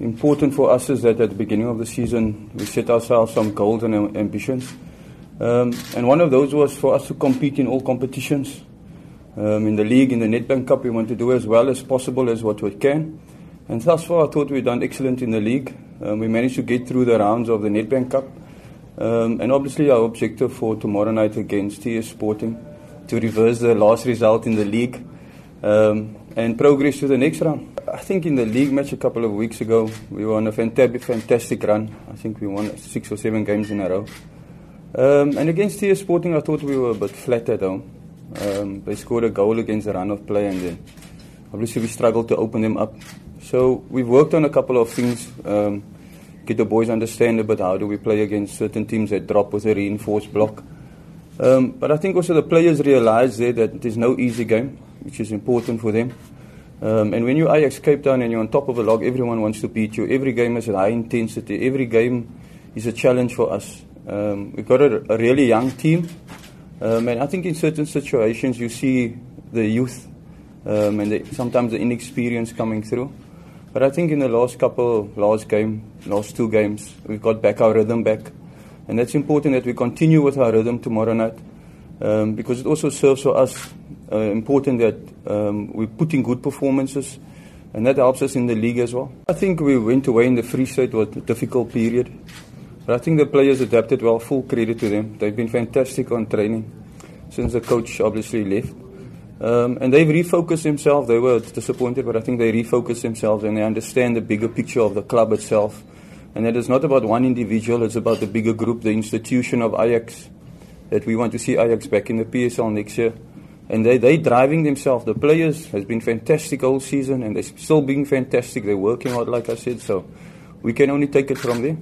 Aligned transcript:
important 0.00 0.54
for 0.54 0.70
us 0.70 0.90
is 0.90 1.02
that 1.02 1.20
at 1.20 1.30
the 1.30 1.36
beginning 1.36 1.68
of 1.68 1.78
the 1.78 1.86
season 1.86 2.50
we 2.54 2.64
set 2.64 2.90
ourselves 2.90 3.34
some 3.34 3.54
goals 3.54 3.82
and 3.82 4.16
ambitions. 4.16 4.72
Um, 5.38 5.72
and 5.96 6.08
one 6.08 6.20
of 6.20 6.30
those 6.30 6.54
was 6.54 6.76
for 6.76 6.94
us 6.94 7.06
to 7.08 7.14
compete 7.14 7.58
in 7.58 7.66
all 7.66 7.80
competitions. 7.80 8.62
Um, 9.36 9.66
in 9.66 9.76
the 9.76 9.84
league, 9.84 10.12
in 10.12 10.18
the 10.18 10.26
Nedbank 10.26 10.66
Cup, 10.66 10.84
we 10.84 10.90
want 10.90 11.08
to 11.08 11.16
do 11.16 11.32
as 11.32 11.46
well 11.46 11.68
as 11.68 11.82
possible 11.82 12.28
as 12.28 12.42
what 12.42 12.60
we 12.60 12.72
can. 12.72 13.20
And 13.68 13.80
thus 13.80 14.04
far, 14.04 14.26
I 14.26 14.30
thought 14.30 14.50
we've 14.50 14.64
done 14.64 14.82
excellent 14.82 15.22
in 15.22 15.30
the 15.30 15.40
league. 15.40 15.74
Um, 16.02 16.18
we 16.18 16.28
managed 16.28 16.56
to 16.56 16.62
get 16.62 16.88
through 16.88 17.04
the 17.04 17.18
rounds 17.18 17.48
of 17.48 17.62
the 17.62 17.68
Nedbank 17.68 18.10
Cup. 18.10 18.24
Um, 18.98 19.40
and 19.40 19.52
obviously, 19.52 19.90
our 19.90 20.04
objective 20.04 20.52
for 20.52 20.76
tomorrow 20.76 21.12
night 21.12 21.36
against 21.36 21.82
TS 21.82 22.08
Sporting 22.08 22.62
to 23.08 23.18
reverse 23.18 23.60
the 23.60 23.74
last 23.74 24.04
result 24.06 24.46
in 24.46 24.56
the 24.56 24.64
league 24.64 25.02
um, 25.62 26.16
and 26.36 26.58
progress 26.58 26.98
to 26.98 27.08
the 27.08 27.16
next 27.16 27.40
round. 27.40 27.79
I 28.00 28.02
think 28.02 28.24
in 28.24 28.34
the 28.34 28.46
league 28.46 28.72
match 28.72 28.94
a 28.94 28.96
couple 28.96 29.26
of 29.26 29.32
weeks 29.32 29.60
ago, 29.60 29.90
we 30.10 30.24
were 30.24 30.36
on 30.36 30.46
a 30.46 30.52
fantastic, 30.52 31.62
run. 31.62 31.94
I 32.10 32.14
think 32.16 32.40
we 32.40 32.46
won 32.46 32.74
six 32.78 33.12
or 33.12 33.18
seven 33.18 33.44
games 33.44 33.70
in 33.70 33.78
a 33.78 33.90
row. 33.90 34.06
Um, 34.94 35.36
and 35.36 35.50
against 35.50 35.80
TS 35.80 36.00
Sporting, 36.00 36.34
I 36.34 36.40
thought 36.40 36.62
we 36.62 36.78
were 36.78 36.92
a 36.92 36.94
bit 36.94 37.10
flat 37.10 37.50
at 37.50 37.60
home. 37.60 37.90
Um, 38.40 38.82
they 38.84 38.94
scored 38.94 39.24
a 39.24 39.28
goal 39.28 39.58
against 39.58 39.86
the 39.86 39.92
run 39.92 40.10
of 40.10 40.26
play, 40.26 40.46
and 40.46 40.62
then 40.62 40.84
obviously 41.52 41.82
we 41.82 41.88
struggled 41.88 42.28
to 42.28 42.36
open 42.36 42.62
them 42.62 42.78
up. 42.78 42.94
So 43.42 43.84
we've 43.90 44.08
worked 44.08 44.32
on 44.32 44.46
a 44.46 44.50
couple 44.50 44.80
of 44.80 44.88
things. 44.88 45.30
Um, 45.44 45.84
get 46.46 46.56
the 46.56 46.64
boys 46.64 46.88
understand 46.88 47.38
a 47.40 47.44
bit 47.44 47.58
how 47.58 47.76
do 47.76 47.86
we 47.86 47.98
play 47.98 48.22
against 48.22 48.56
certain 48.56 48.86
teams 48.86 49.10
that 49.10 49.26
drop 49.26 49.52
with 49.52 49.66
a 49.66 49.74
reinforced 49.74 50.32
block. 50.32 50.64
Um, 51.38 51.72
but 51.72 51.92
I 51.92 51.98
think 51.98 52.16
also 52.16 52.32
the 52.32 52.42
players 52.42 52.80
realize 52.80 53.36
there 53.36 53.52
that 53.52 53.74
it 53.74 53.84
is 53.84 53.98
no 53.98 54.16
easy 54.18 54.46
game, 54.46 54.78
which 55.02 55.20
is 55.20 55.32
important 55.32 55.82
for 55.82 55.92
them. 55.92 56.14
Um, 56.82 57.12
and 57.12 57.24
when 57.24 57.36
you 57.36 57.52
Ajax 57.52 57.78
Cape 57.78 58.02
Town 58.02 58.22
and 58.22 58.32
you're 58.32 58.40
on 58.40 58.48
top 58.48 58.68
of 58.68 58.76
the 58.76 58.82
log, 58.82 59.04
everyone 59.04 59.42
wants 59.42 59.60
to 59.60 59.68
beat 59.68 59.96
you. 59.98 60.08
Every 60.08 60.32
game 60.32 60.56
is 60.56 60.68
at 60.68 60.74
high 60.74 60.88
intensity. 60.88 61.66
Every 61.66 61.84
game 61.84 62.40
is 62.74 62.86
a 62.86 62.92
challenge 62.92 63.34
for 63.34 63.52
us. 63.52 63.82
Um, 64.08 64.52
we've 64.52 64.66
got 64.66 64.80
a, 64.80 65.12
a 65.12 65.18
really 65.18 65.46
young 65.46 65.70
team, 65.72 66.08
um, 66.80 67.06
and 67.08 67.22
I 67.22 67.26
think 67.26 67.44
in 67.44 67.54
certain 67.54 67.84
situations 67.84 68.58
you 68.58 68.70
see 68.70 69.16
the 69.52 69.66
youth 69.66 70.08
um, 70.64 71.00
and 71.00 71.12
the, 71.12 71.24
sometimes 71.32 71.72
the 71.72 71.78
inexperience 71.78 72.52
coming 72.52 72.82
through. 72.82 73.12
But 73.72 73.82
I 73.82 73.90
think 73.90 74.10
in 74.10 74.18
the 74.18 74.28
last 74.28 74.58
couple, 74.58 75.10
last 75.16 75.48
game, 75.48 75.84
last 76.06 76.34
two 76.34 76.50
games, 76.50 76.92
we've 77.06 77.22
got 77.22 77.42
back 77.42 77.60
our 77.60 77.74
rhythm 77.74 78.02
back, 78.02 78.20
and 78.88 78.98
that's 78.98 79.14
important 79.14 79.54
that 79.54 79.66
we 79.66 79.74
continue 79.74 80.22
with 80.22 80.38
our 80.38 80.50
rhythm 80.50 80.80
tomorrow 80.80 81.12
night, 81.12 81.38
um, 82.00 82.34
because 82.34 82.60
it 82.60 82.66
also 82.66 82.90
serves 82.90 83.22
for 83.22 83.36
us 83.36 83.72
uh, 84.10 84.18
important 84.18 84.78
that 84.80 84.96
um, 85.26 85.72
we 85.72 85.86
put 85.86 86.14
in 86.14 86.22
good 86.22 86.42
performances, 86.42 87.18
and 87.72 87.86
that 87.86 87.96
helps 87.96 88.22
us 88.22 88.34
in 88.34 88.46
the 88.46 88.54
league 88.54 88.78
as 88.78 88.94
well. 88.94 89.12
I 89.28 89.32
think 89.32 89.60
we 89.60 89.78
went 89.78 90.06
away 90.06 90.26
in 90.26 90.34
the 90.34 90.42
Free 90.42 90.66
State 90.66 90.92
was 90.92 91.08
a 91.16 91.20
difficult 91.20 91.72
period. 91.72 92.12
But 92.86 92.96
I 92.96 92.98
think 92.98 93.18
the 93.18 93.26
players 93.26 93.60
adapted 93.60 94.02
well. 94.02 94.18
Full 94.18 94.42
credit 94.42 94.80
to 94.80 94.88
them. 94.88 95.16
They've 95.18 95.36
been 95.36 95.48
fantastic 95.48 96.10
on 96.10 96.26
training 96.26 96.72
since 97.30 97.52
the 97.52 97.60
coach 97.60 98.00
obviously 98.00 98.44
left. 98.44 98.74
Um, 99.40 99.78
and 99.80 99.92
they've 99.92 100.06
refocused 100.06 100.64
themselves. 100.64 101.08
They 101.08 101.18
were 101.18 101.40
disappointed, 101.40 102.04
but 102.04 102.16
I 102.16 102.20
think 102.20 102.38
they 102.38 102.52
refocused 102.52 103.02
themselves 103.02 103.44
and 103.44 103.56
they 103.56 103.62
understand 103.62 104.16
the 104.16 104.20
bigger 104.20 104.48
picture 104.48 104.80
of 104.80 104.94
the 104.94 105.02
club 105.02 105.32
itself. 105.32 105.82
And 106.34 106.44
that 106.46 106.56
is 106.56 106.68
not 106.68 106.84
about 106.84 107.04
one 107.04 107.24
individual, 107.24 107.82
it's 107.82 107.96
about 107.96 108.20
the 108.20 108.26
bigger 108.26 108.52
group, 108.52 108.82
the 108.82 108.90
institution 108.90 109.62
of 109.62 109.74
Ajax, 109.78 110.28
that 110.90 111.06
we 111.06 111.16
want 111.16 111.32
to 111.32 111.38
see 111.38 111.56
Ajax 111.56 111.86
back 111.86 112.10
in 112.10 112.16
the 112.16 112.24
PSL 112.24 112.72
next 112.72 112.98
year. 112.98 113.14
And 113.68 113.86
they, 113.86 113.98
they're 113.98 114.18
driving 114.18 114.64
themselves. 114.64 115.04
The 115.04 115.14
players 115.14 115.66
has 115.66 115.84
been 115.84 116.00
fantastic 116.00 116.64
all 116.64 116.80
season 116.80 117.22
and 117.22 117.36
they're 117.36 117.42
still 117.44 117.82
being 117.82 118.04
fantastic. 118.04 118.64
They're 118.64 118.76
working 118.76 119.12
hard, 119.12 119.28
like 119.28 119.48
I 119.48 119.54
said, 119.54 119.80
so 119.80 120.06
we 120.60 120.72
can 120.72 120.90
only 120.90 121.06
take 121.06 121.30
it 121.30 121.38
from 121.38 121.62
there. 121.62 121.76